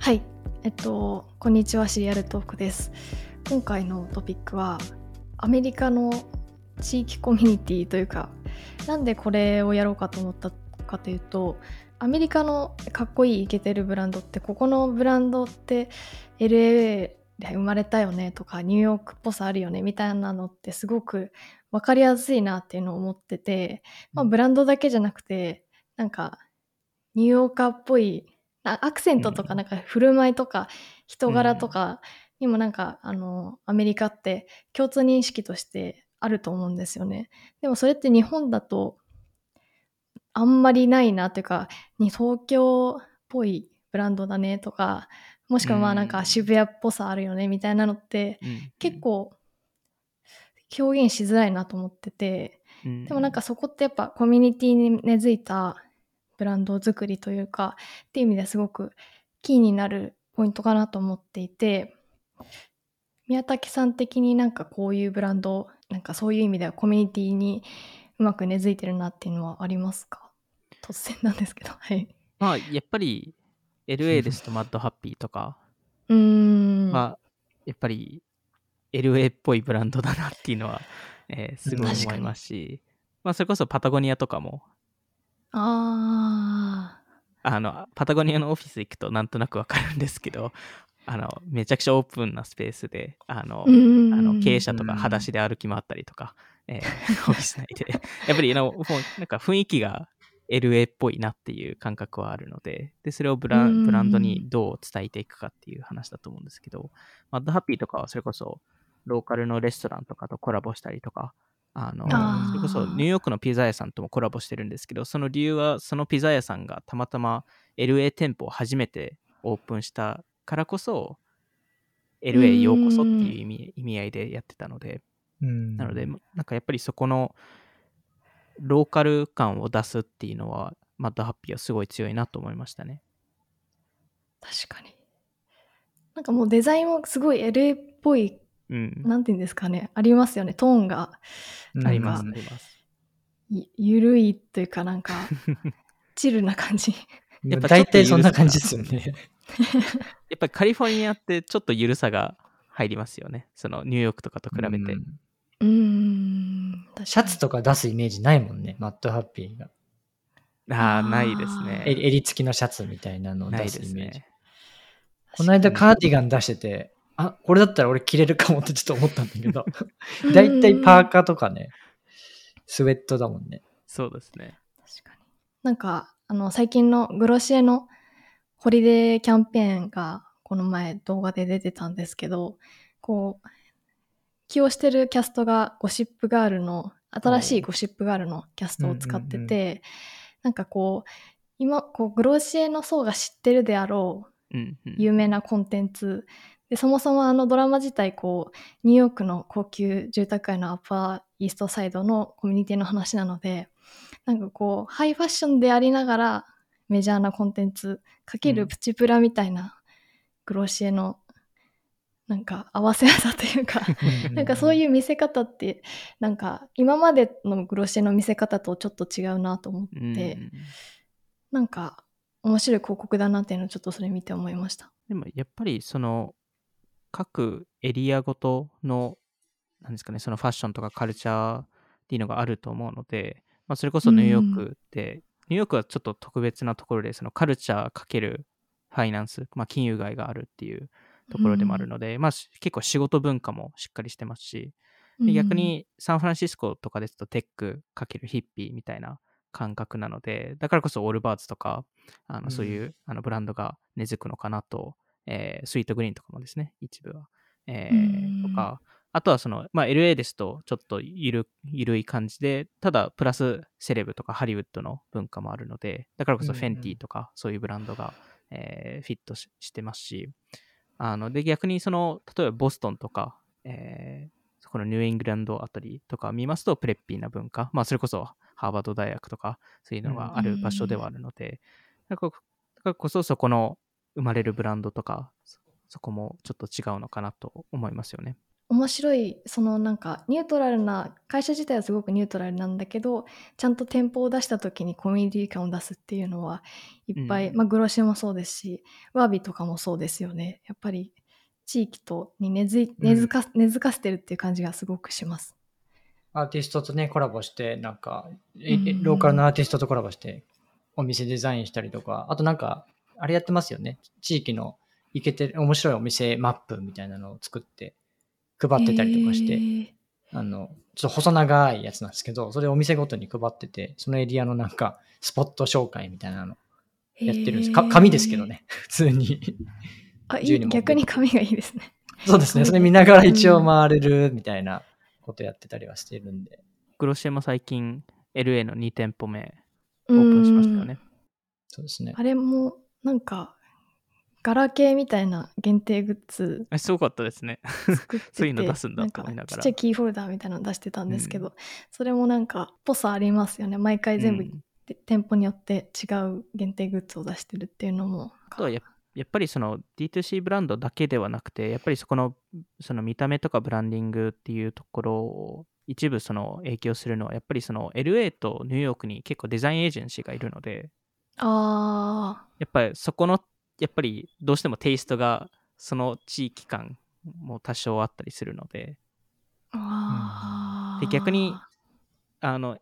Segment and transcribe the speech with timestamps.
[0.00, 0.22] はい、
[0.62, 2.90] えっと、こんにちは、シリアルトークです。
[3.50, 4.78] 今回のトピックは、
[5.36, 6.10] アメリカの
[6.80, 8.30] 地域コミュニティというか、
[8.86, 10.52] なんでこれをやろうかと思った
[10.86, 11.58] かというと、
[11.98, 15.90] アメリカのかっこいいイケてるブランドって、ここのブランドって
[16.38, 16.48] LA
[17.38, 21.30] で生まれたよねとか、ニューヨークっぽさあるよねみたいなのってすごく
[21.72, 23.82] 分かりやすいなっていうのを思ってて、
[24.14, 25.62] まあ、ブランドだけじゃなくて、
[25.98, 26.38] なんか、
[27.14, 29.58] ニューヨーカーっぽいあアクセントとかうん。
[29.58, 30.68] なんか振る舞いとか
[31.06, 32.00] 人柄とか
[32.40, 37.30] にもなんかあのアメリカって共通認識としてあると思うんですよね。
[37.62, 38.98] でもそれって日本だと
[40.32, 41.68] あんまりないなというか
[41.98, 45.08] に東京っぽいブランドだねとか
[45.48, 48.38] もしくはまあなんか渋谷っぽさあるよねみたいなのって
[48.78, 49.32] 結構
[50.78, 55.76] 表現しづらいなと思っててうん、でもなんかそこってやっぱコミュニティに根付いた
[56.40, 57.76] ブランド作りというか
[58.08, 58.92] っていう意味ですごく
[59.42, 61.94] キーになるポイントかなと思っていて
[63.28, 67.62] 宮武さん的になんかこういうブランドなんかそういう意味ではコミュニティに
[68.18, 70.30] うまく根付いてるなっていうのはありますか？
[70.82, 72.08] 突然なんですけどはい。
[72.38, 73.34] まあ、やっぱり
[73.86, 75.58] LA ですとマッドハッピーとか
[76.08, 76.90] うーん。
[76.90, 77.18] は、
[77.66, 78.22] やっぱり
[78.94, 80.80] LA っぽいブランドだなっていうのは、
[81.28, 82.80] えーすごい思いますし、
[83.22, 84.62] まあ、それこそパタゴニアとかも、
[85.52, 87.02] あ
[87.42, 90.52] あの、パタゴニアのオフィス行くとなんとなくわかるんですけど、
[91.06, 93.72] あの、めちゃくちゃオープンなスペースで、あの、
[94.10, 96.34] あの経営者とか裸足で歩き回ったりとか、
[96.68, 96.82] えー
[97.30, 97.86] オフィス内で。
[98.26, 100.08] やっぱりあの、もうなんか雰囲気が
[100.48, 106.90] LA っぽいなっていう感覚はあるので、で、それをブラうんブランドにどう伝えていくかっていう話だと思うんですけど、
[107.30, 108.60] マッドハッピーとかはそれこそ
[109.06, 111.32] ローカルのレストランとかとコラボしたりとか、
[111.72, 112.06] あの、
[112.48, 117.44] それこそニューヨークのピザ屋さんともコラボしてるんですけど、その理由はそのピザ屋さんがたまたま
[117.76, 121.18] LA 店舗を初めてオープンしたからこそ、
[122.22, 125.00] LA ようこそっていう意味意味合いでやってたので、
[125.42, 127.34] うんなので、なんかやっぱりそこの
[128.58, 133.02] ローカル感を出すっていうのは、マッドハッピーはすごい強いなと思いましたね。
[134.40, 134.94] 確かに。
[136.14, 138.38] なんかもうデザインもすごい LA っぽい
[138.70, 139.02] うん。
[139.04, 141.10] なんていうんですかね、ありますよね、トーンが
[141.74, 142.84] うんあります、あります。
[143.50, 145.14] いゆるいというかなんか、
[146.14, 146.94] チルな感じ。
[147.44, 149.14] やっぱ大体そんな感じですよね。
[150.30, 152.36] やっぱりカリフォルニアってちょっと緩さが
[152.68, 153.48] 入りますよね。
[153.54, 154.96] そのニューヨークとかと比べて。
[155.62, 159.70] うんシャツとか出すイメージないもんね、マッドハッピーが。
[160.70, 161.82] ああ、ないですね。
[161.84, 164.18] え襟付きのシャツみたいなのをない出ですすイメージ。
[164.20, 164.26] ね。
[165.32, 169.64] この間カーディガン出してて、あ、これだったら俺着れるかもってちょっと思ったんだけど、
[170.34, 171.70] だいたいパーカーとかね、
[172.66, 173.62] スウェットだもんね。
[173.86, 174.58] そうですね。
[174.78, 175.20] 確かに。
[175.62, 177.88] なんか、あの、最近のグロシエの
[178.56, 182.58] ホリデーキャンペーンが、この前動画で出てたんですけど、
[183.00, 183.48] こう、
[184.48, 189.82] 起用してるキャストがゴシップガールの、新しいゴシップガールのキャストを使ってうんうんて、
[190.42, 191.10] なんかこう、
[191.58, 194.94] 今、こう、グロシエの層が知ってるであろううん、うん。
[194.98, 196.26] 有名なコンテンツ
[196.70, 203.68] でそもそもあのドラマ自体こうニューヨークの高級住宅街のアッパーイーストサイドのコミュニティの話なので
[204.24, 206.46] なんかこうハイファッションでありながら
[206.88, 208.56] メジャーなコンテンツかけうん。
[208.56, 209.80] るプチプラみたいな
[210.46, 211.18] グロシエの
[212.28, 213.80] なんか合わせ技というか
[214.32, 215.82] なんかそうういう見せ方って
[216.20, 220.00] なんか今までのグロシエの見せ方とちょっと違うなと思って、う
[220.38, 220.52] ん。
[221.50, 222.04] なんか
[222.44, 224.92] 面白い広告だなっていうのをちょっとそれ見て思いました。
[225.08, 226.34] でもやっぱりその
[227.10, 229.18] 各エリアごとの
[229.82, 231.66] なんですかねそのファッションとかカルチャーっ
[232.08, 238.46] ていうのがあると思うので、まあ、それこそニューヨークって、ニューヨークはちょっと特別なところでそのカルチャーかける
[238.90, 240.90] ファイナンス、まあ、金融街があるっていう
[241.30, 244.72] ところでもあるので、まあし結構仕事文化もしっかりしてますし
[245.20, 249.18] で逆にサンフランシスコとかですとテックかけるヒッピーみたいな
[249.52, 251.84] 感覚なのでだからこそオールバーツとか
[252.26, 254.94] あうんのそういう、あのブランドが根付くのかなと、
[255.26, 257.28] えースイートグリーンとかもですね一部は、
[257.66, 258.50] えーうん。
[258.50, 258.80] とか
[259.12, 268.14] あとはその、まあ、LA ですとちょっとゆるゆるい感じでただプラスセレブとかハリウッドの文化もあるのでだからこそフェンティとかそういうブランドが、
[268.50, 270.28] えーフィットししてますし。
[271.02, 281.60] あので逆にその例えばボストンとか、えーそこのニューイングランドあたりとか見ますとプレッピーな文化、まあそれこそハーバード大学とかそういうのがある場所ではあるので、
[282.10, 282.36] だからこ
[282.76, 283.78] だからこそそこの
[284.14, 288.36] 生まれるブランドとかそそこもちょっと違うのかなと思いますよね。
[288.68, 293.26] 面白いそのなんかニュートラルな会社自体はすごくニュートラルなんだけど
[293.56, 296.62] ちゃんと店舗を出した時にコミュニティ感を出すっていうのは
[297.08, 301.12] いっぱい、うんまあグロシもそうですしワービーとかもそうですよねやっぱり
[301.66, 305.56] 地域とに根付い根付か,、根付かせてるっていう感じがすごくします。
[306.32, 310.44] アーティストとね、コラボして、なんか、ローカルのアーティストとコラボして、
[310.96, 312.86] お店デザインしたりとか、あとなんか、
[313.20, 313.98] あれやってますよね。
[314.20, 314.76] 地域の
[315.12, 317.94] 行けてる面白いお店マップみたいなのを作って、
[318.58, 319.88] 配ってたりとかして、へー
[320.32, 326.56] あの、ちょっと細長いやつなんですけど、それお店ごとに配ってて、そのエリアのなんか、スポット紹介みたいなの
[327.16, 327.72] やってるんです。
[327.72, 328.46] か紙ですけど。
[328.46, 329.40] ね、 普通に。
[330.28, 331.94] あいい逆に紙がいいですね。
[332.26, 334.82] そうですね、それ見ながら一応回れるみたいな
[335.22, 336.60] ことやってたりはしてるんで。
[336.98, 339.54] グロシエも最近 LA の2店舗目
[340.08, 340.98] オープンしましたよね。
[341.68, 342.12] そうですね。
[342.14, 343.56] あれもなんか
[344.42, 347.60] ガラケーみたいな限定グッズあすごかったですね。
[347.86, 349.56] 作っててそういうの出すんだなんかと思いながら。
[349.56, 351.52] ちっちゃいキーホルダーみたいなの出してたんですけど、う
[351.90, 353.76] それもなんかぽさありますよね。
[353.76, 354.64] 毎回全部、うん。
[354.86, 358.32] で店舗によって違う限定グッズを出してるっていうのも。
[358.50, 358.80] あとはや
[359.14, 362.34] やっぱりその D2C ブランドだけではなくて、やっぱりそこの
[362.80, 370.90] その見た目とかブランディングっていうところを一部その影響するのは、やっぱりその LA とニューヨークに結構デザインエージェンシーがいるので、
[371.40, 373.40] あやっぱりそこの、
[373.78, 376.98] やっぱりどうしてもテイストがその地域感
[377.40, 379.78] も多少あったりするので、ー。
[379.78, 381.54] あーで逆に
[382.40, 382.78] あの、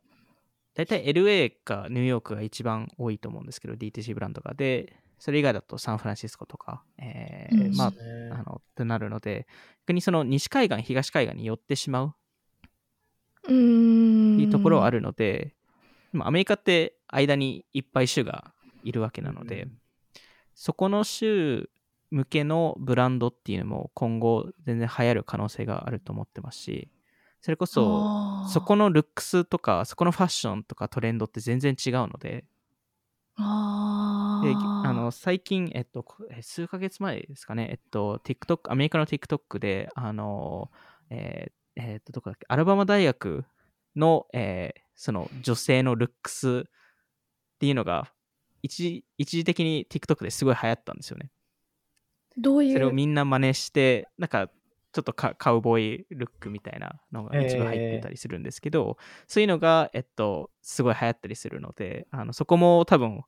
[0.75, 4.55] 大体 LA かニューヨークが一番多いと思うんですけど、DTC ブランドが。
[4.55, 7.77] で、それ以外だとサンフランシスコとか、えーうん。
[7.77, 7.87] ま
[8.31, 9.49] あ、あの、となるので、
[9.87, 12.15] 逆にその西海岸、東海岸に寄ってしまう。
[13.49, 13.55] うー
[14.37, 14.41] ん。
[14.41, 15.57] いうところはあるので、
[16.13, 18.53] でもアメリカって間にいっぱい州が
[18.83, 19.79] いるわけなので、うん
[20.61, 21.71] そこの州
[22.11, 26.91] 向けのブランドっていうのも今後全然流行る可能性があると思ってますし、
[27.41, 32.45] それこそ、そこのルックスとか、そこのファッションとかトレンドって全然違うので、で
[33.37, 36.05] あの最近、えっと、
[36.41, 40.73] 数ヶ月前ですかね、えっと、TikTok、アメリカの TikTok で、あの、
[41.09, 43.45] えーえっと、どこだっけ、アラバマ大学
[43.95, 46.65] の、えーその女性のルックス
[47.59, 48.13] っていうのが、
[48.63, 51.33] 一時一時的に TikTok ですごい流行ったんですよね。
[52.37, 52.73] どういう？
[52.75, 54.49] それをみんな真似して、なんか、
[54.93, 58.97] ちょっとカカウボーイルックみたいなのが一部入ってたりするんですけど、
[59.27, 63.23] そういうのが、えっと、すごい流行ったりするので、あのそこも多分、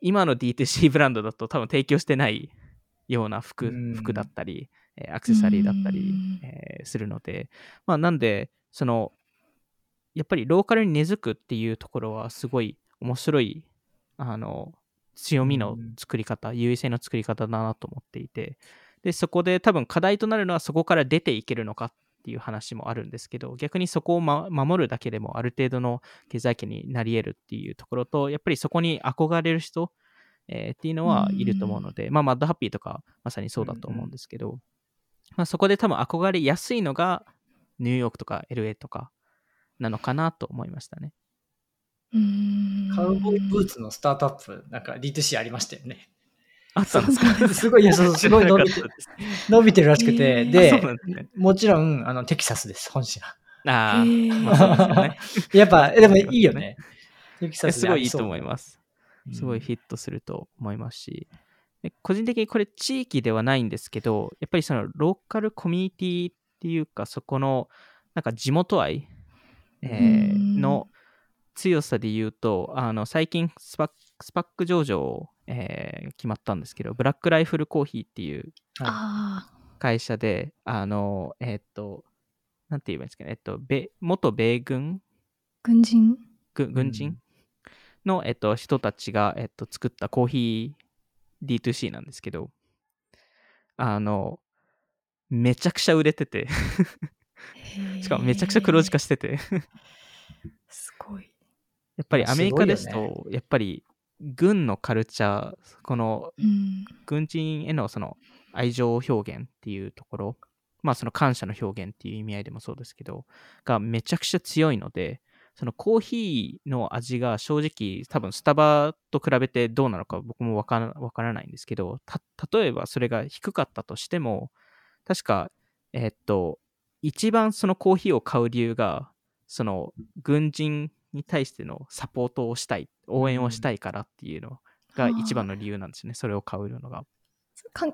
[0.00, 2.50] 今の D2C ブランドだと多分提供してない
[3.08, 3.94] ような服うん。
[3.94, 7.50] 服だったり、えーアクセサリーだったりうん、えーするので、
[7.86, 9.12] まあ、なんで、その、
[10.14, 13.64] やっぱりローカルに根付くっていうところはすごい面白い、
[14.16, 14.72] あの、
[15.14, 18.58] 強みの作り方、優位性の作り方だなと思っていて、
[19.02, 21.92] で、そこで多分課題となるのはそこから出ていけるのかっ
[22.24, 29.92] ていう話もあるんですけど、逆にそこを、ま、守るだけでもある程度の経済圏になり得るっていうところと、やっぱりそこに憧れる人、
[30.48, 34.58] えーっていうのはいると思うので、まあ、マッドハッピーとかまさにそうだと思うんですけど、
[35.36, 37.24] まあ、そこで多分憧れやすいのが
[37.78, 39.10] ニューヨークとか LA とか
[39.78, 41.12] なのかなと思いましたね。
[42.12, 46.08] うーんカウボーイブーツのスタートアップ、なんか D2C ありましたよね。
[46.74, 47.48] あったんですか？
[47.52, 51.28] すごい、いや、そうそうすごい伸びて知らなかったです伸びてるらしくて、へーあでね。
[51.36, 53.20] もちろん、あの、テキサスです、本社。
[53.66, 55.16] ああ、へーまあ。
[55.52, 56.76] やっぱ、でもいいよね。
[57.40, 58.80] テキサスすごいいいと思います。
[59.30, 61.28] すすごいフィットすると思いますし、
[61.82, 67.68] で個人的にこれ地域ではないんですけど、やっぱりそのローカルコミュニティっていうか、そこの
[68.14, 69.08] なんか地元愛、
[69.82, 70.88] えーうんの
[71.54, 82.04] 強さで言うと、あの最近 SPAC SPAC 上場、えー決まったんですけど、 Black Rifle Coffee っていうあ会社で、あの、えーっと、
[82.68, 84.96] なんて言えばいいんですかね、えっと、米元米軍？
[84.96, 84.98] ー
[85.64, 86.16] 軍人？
[86.54, 87.18] ぐ軍人？
[88.04, 92.50] の、えっと、人たちが、えっと、作ったコーヒー D2C なんですけど、
[93.76, 94.38] あの、
[95.28, 96.46] めちゃくちゃ売れてて、
[98.02, 99.38] しかもめちゃくちゃ黒字化してて、
[101.96, 103.84] やっぱりアメリカですと、やっぱり
[104.20, 106.84] 軍のカルチャー、このうん。
[107.06, 108.16] 軍人へのその
[108.52, 110.36] 愛情表現っていうところ、
[110.82, 113.26] まあその感謝の表現っていう意味合いでもそうですけど、
[113.64, 115.20] がめちゃくちゃ強いので、
[115.54, 122.20] そのコーヒーの味が正直多分スタバと比べてどうなのか僕もわからわからないんですけど、た、
[122.50, 124.50] 例えばそれが低かったとしても、
[125.04, 125.50] 確か、
[125.92, 126.58] えっと、
[127.02, 129.10] 一番そのコーヒーを買う理由が、
[129.46, 134.60] その軍人に対してのサポートをしたい、応援をしたいからっていうの
[134.94, 137.04] が一番の理由なんですよね、それを買うのが。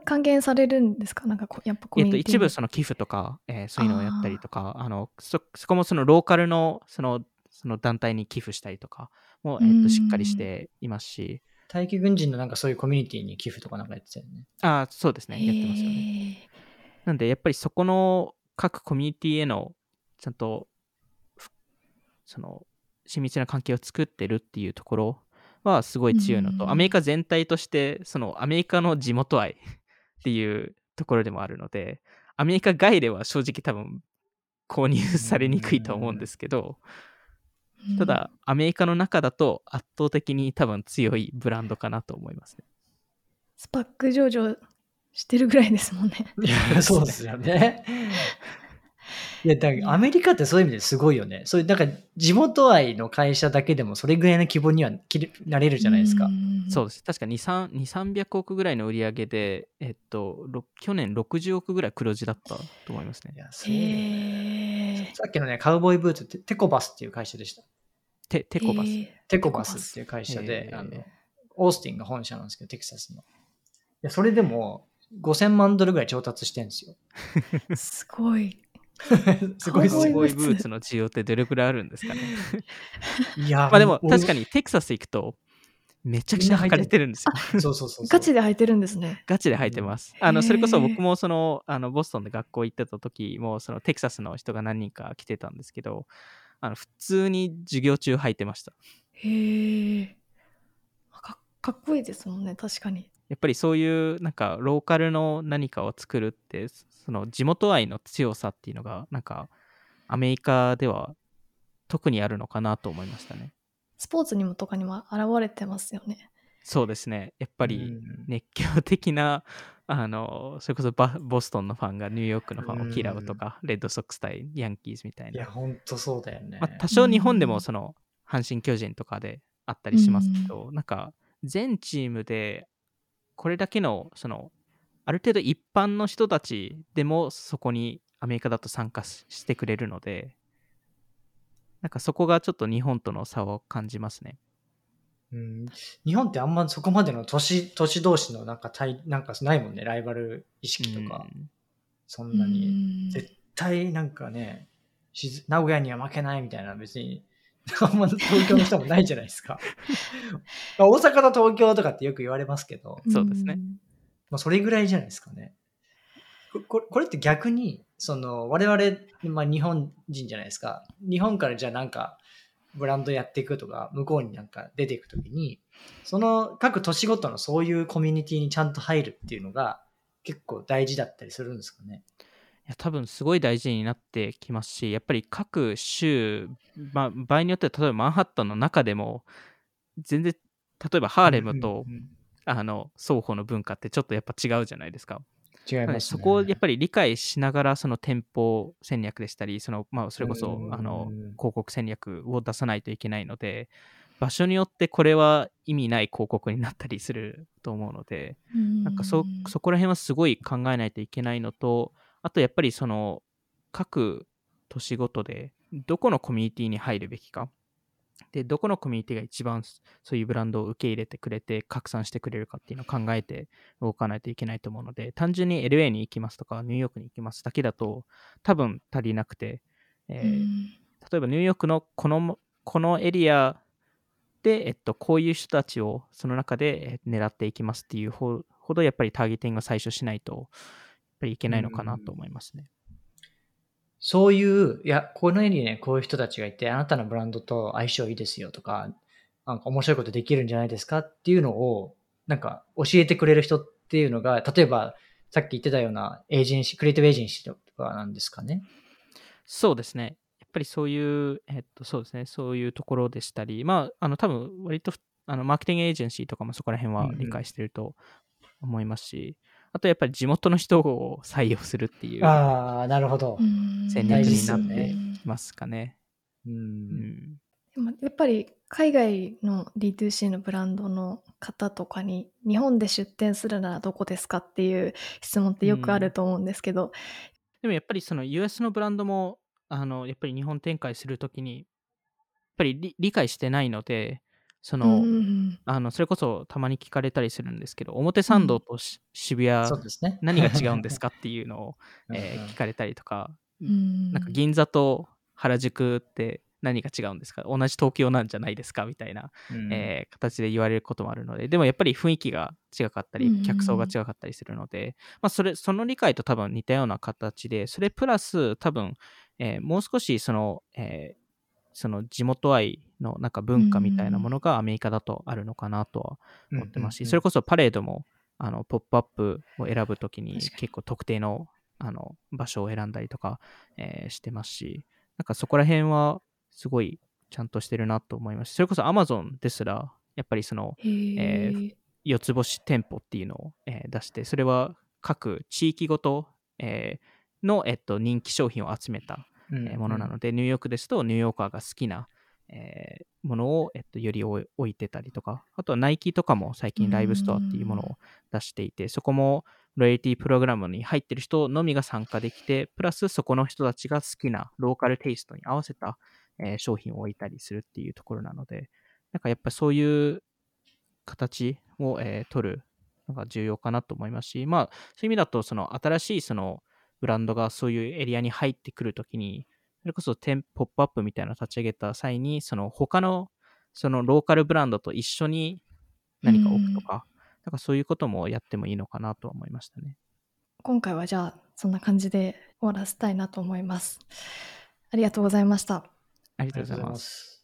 [0.04, 1.26] 還元されるんですか？
[1.26, 7.20] なんかこやっぱコえっと、ミュニティに一部その寄付とか、えーそういうのをやったりとか、あのそそこもそのローカルのその
[7.50, 9.10] その団体に寄付したりとか
[9.42, 14.44] も、えっと、しっかりしていますし、待機軍人のなんかそういうコミュニティに寄付とかなんかやってたよね。
[14.62, 15.96] あーそうですね、やってますよね。
[16.44, 16.48] へ
[17.04, 19.72] なんで、やっぱりそこの各コミュニティへの
[20.18, 20.68] ちゃんと
[21.36, 21.50] ふ
[22.24, 22.64] その
[23.08, 25.18] 親密な関係を作ってるっていうところ
[25.64, 29.54] はすごい強いのと、うんアメリカ全体としてそのアメリカの地元愛っ
[30.22, 32.00] ていうところでもあるので、
[32.36, 34.02] アメリカ外では正直多分
[34.68, 42.64] 購入されにくいと思うんですけど、ーただアメリカの中だと圧倒的に多分強いブランドかなと思いますね。
[43.56, 44.56] スパック上場
[45.12, 46.34] してるぐらいですもんね。
[46.42, 47.84] いや、そうですよね。
[49.44, 51.42] いや、だからアメリカってそういう意味ですごいよね。
[51.44, 56.26] そういう、なんか地元愛の会社だけでもそれぐらいの規模にはきれなれるじゃないですか。
[56.26, 57.02] うんそうです。
[57.02, 63.38] 確か2、3 2 300億ぐらいの売り上げで、えっと、ろ去年60億ぐらい黒字だったと思いますねい。
[63.38, 67.62] や、そうよねさっきのね、カウボーイブーツってテコバスっていう会社でした。
[68.28, 68.88] テテコバス。
[69.28, 70.90] テコバスっていう会社で、あの、
[71.56, 73.20] オースティンが本社なんですけど、テキサスの。
[73.20, 73.22] い
[74.02, 74.86] や、それでも
[75.22, 76.96] 5000万ドルぐらい調達してるんですよ。
[77.74, 78.62] すごい。
[79.58, 80.14] すごいっすカウカウボーイよ。
[80.14, 82.20] ボーイブーツの需要ってどれくらいあるんですかね？
[83.36, 85.36] いや、まあでも俺確かにテキサス行くと
[86.04, 87.24] めちゃくちゃ履かれてるんです
[87.54, 87.60] よ。
[87.60, 88.06] そうそうそう。
[88.08, 89.22] ガチで履いてるんですね。
[89.26, 90.14] ガチで履いてます。
[90.20, 96.06] うんあのそれこそ僕もそのあのボストンで学校行ってた時もそのテキサスの人が何人か来てたんですけど、
[96.60, 98.72] あの普通に授業中履いてました。
[99.12, 100.16] へえ。
[101.12, 103.10] かかっこいいですもんね、確かに。
[103.28, 103.86] やっぱりそうい
[104.16, 106.66] うなんかローカルの何かを作るって
[107.04, 109.48] その地元愛の強さっていうのがなんか
[110.06, 111.14] アメリカでは
[111.88, 113.52] 特にあるのかなと思いましたね。
[113.96, 116.30] スポーツにもとかにも現れてますよね。
[116.62, 117.32] そうですね。
[117.38, 119.42] やっぱりうん熱狂的な、
[119.86, 125.50] あの、それこそバボストンのファンがニューヨークのファンを嫌うとか、レッドソックス対ヤンキースみたいいや、な。
[125.50, 126.58] ほんとそうだよね。
[126.60, 127.94] まあ、多少日本でうんもその
[128.28, 132.68] 阪神・巨人とかであったりしますけど、なんか全チームで
[133.34, 134.52] これだけのその
[135.08, 140.36] ある程度一般の人たちでもそこにアメリカだと参加ししてくれるので
[141.80, 144.36] なんかそこがちょっと日本との差を感じますね。
[145.32, 145.66] うん、
[146.04, 151.50] 日本ってあんまそこまでの都市都市同士のなんか対なんかないもんね、ライバル意識とか、うん
[152.06, 152.66] そんなに。
[152.66, 152.70] う
[153.08, 154.68] ん絶対なんかね、
[155.48, 157.24] 名古屋には負けないみたいな、別に、
[157.80, 159.58] あんま東京の人もないじゃないですか。
[160.78, 163.78] 大阪と東京とかってよく言われますけど、そうですねん
[164.30, 165.54] まあ、それぐらいじゃないですかね。
[166.52, 168.78] こここれって逆に、その我々、
[169.24, 170.84] まあ、日本人じゃないですか。
[171.00, 172.18] 日本からじゃあなんか
[172.74, 175.60] ブランドやっていくとか、向こうになんか出ていくときに、
[176.04, 179.82] その各都市ごとのそういうコミュニティにちゃんと入るっていうのが
[180.24, 182.02] 結構大事だったりするんですかね。
[182.66, 186.50] いや多分すごい大事になってきますしやっぱり各州、
[186.92, 189.24] まあ、場合によっては例えばマンハッタンの中でも
[189.96, 191.86] 全然例えばハーレムと、
[192.50, 195.20] あの双方の文化ってちょっとやっぱ違うじゃないですか。
[195.70, 196.00] 違います、ね。
[196.00, 203.68] そこをやっぱり理解しながらその店舗戦略でしたりその、まあ、それこそうんあの広告戦略を出さないといけないので
[204.18, 208.36] 場所によってこれは意味ない広告になったりすると思うので
[208.82, 213.22] なんかそそこら辺はすごい考えないといけないのとあとやっぱりその
[213.70, 214.26] 各
[214.68, 217.48] 都市ごとでどこのコミュニティに入るべきか
[218.32, 219.62] でどこのコミュニティが一番
[220.02, 223.48] そういうブランドを受け入れてくれて拡散してくれるかっていうのを考えて
[223.80, 228.04] 動かないといけないと思うので単純に LA に行きますとかニューヨークに行きますだけだと
[228.42, 229.62] 多分足りなくて、
[230.08, 230.78] えー
[231.10, 233.56] 例えばニューヨークのこのこのエリア
[234.42, 240.46] で、えっと、こういう人たちをその中でえー狙っていきますっていうほほどやっぱりターゲティングを最初しないとやっ
[241.20, 242.70] ぱりいけないのかなと思いますね。
[244.00, 248.88] そういう、いや、このエリアにこういう人たちがいて、あなたのブランドと相性いいですよとか、
[249.44, 254.94] なんか面白いことできるんじゃないですかっていうのを、なんか教えてくれる人っていうのが、例えば
[255.30, 258.62] さっき言ってたようなエージェンシー、クリエイティブエージェンシーとかなんですかね？
[259.46, 260.16] そうですね。
[260.38, 264.92] やっぱりそういう、えっと、そうですね、そういうところでしたり、まあ、あの、多分割と
[265.26, 267.94] あのマーケティングエージェンシーとかもそこら辺は理解してると
[268.60, 269.36] 思いますし、
[269.72, 273.38] あとやっぱり地元の人を採用するっていうああ、なるほど。
[273.92, 274.94] 戦略になって
[275.24, 275.96] ますかね。
[276.46, 276.50] う。
[276.50, 277.40] うんん
[277.74, 286.92] でもやっぱり海外の D2C のブランドの方とかに日本で出店するならどこですかっていう質問ってよくあると思うんですけど、
[287.62, 291.66] でもやっぱりその US のブランドも、あの、やっぱり日本展開するときに、やっ
[292.56, 294.22] ぱり理理解してないので、
[294.62, 295.58] そうんの、うんうん。
[295.64, 300.18] あのそれこそたまに聞かれたりするんですけど表参道とし渋谷そうですね。
[300.22, 301.74] 何が違うんですかっていうのを、
[302.08, 302.22] うんうん。
[302.22, 307.42] えー聞かれたりとかうんなんか銀座と原宿って何が違うんですか？
[307.44, 308.84] 同じ東京なんじゃないですか？
[308.86, 309.72] みたいな、うん。
[309.72, 313.42] えー形で言われることもあるのででもやっぱり雰囲気が違かったうんうんうん。
[313.42, 318.96] り客層が違かったりするので、まあ、それその理解と多分似たような形でそれプラス多分、
[319.38, 321.18] えーもう少しその、えー
[321.72, 326.18] その地元愛のなんか文化みたいなものがアメリカだとあるのかなとは
[326.52, 328.04] 思ってますし、それこそパレードも
[328.38, 330.38] あのポップアップを選ぶときに。
[330.38, 331.46] 結構特定の
[331.80, 333.38] あの場所を選んだりとか、
[333.76, 334.84] えーしてますし、
[335.16, 336.98] なんかそこら辺はすごい
[337.30, 341.74] ちゃんとしてるなと思いますしそれこそ Amazon ですら、やっぱりそのへえー
[342.04, 346.26] 四つ星店舗っていうのを、えー出して、それは各地域ごと、
[346.58, 349.68] えーの、えっと、人気商品を集めたうん。
[349.68, 352.08] えーものなので、ニューヨークですとニューヨーカーが好きな、
[352.48, 357.96] えーものを、えっと、より置いてたりとか、あとはナイキとかも最近ライブストアっていうものを
[358.32, 359.44] 出していて、そこも
[359.76, 365.98] ロイヤリティプログラムに入ってる人のみが参加できて、プラスそこの人たちが好きなローカルテイストに合わせた、
[366.38, 368.70] えー商品を置いたりするっていうところなので、
[369.12, 370.22] なんかやっぱそういう
[371.04, 372.62] 形を、えー取る
[373.08, 376.62] のが重要かなと思いますし、まあ、そういう意味だと、その新しいその
[377.00, 379.46] ブランドがそういうエリアに入ってくるときに、
[379.82, 383.30] それこそ店ポップアップみたいなのを立ち上げた際に、その他の
[383.72, 385.60] そのローカルブランドと一緒に
[386.22, 387.04] 何か置くとか、
[387.44, 389.96] なんかそういうこともやってもいいのかなとは思いましたね。
[390.62, 394.00] 今回はじゃあそんな感じで終わらせたいなと思います。
[394.90, 395.84] ありがとうございました。
[396.36, 397.02] ありがとうございます。
[397.02, 397.37] す。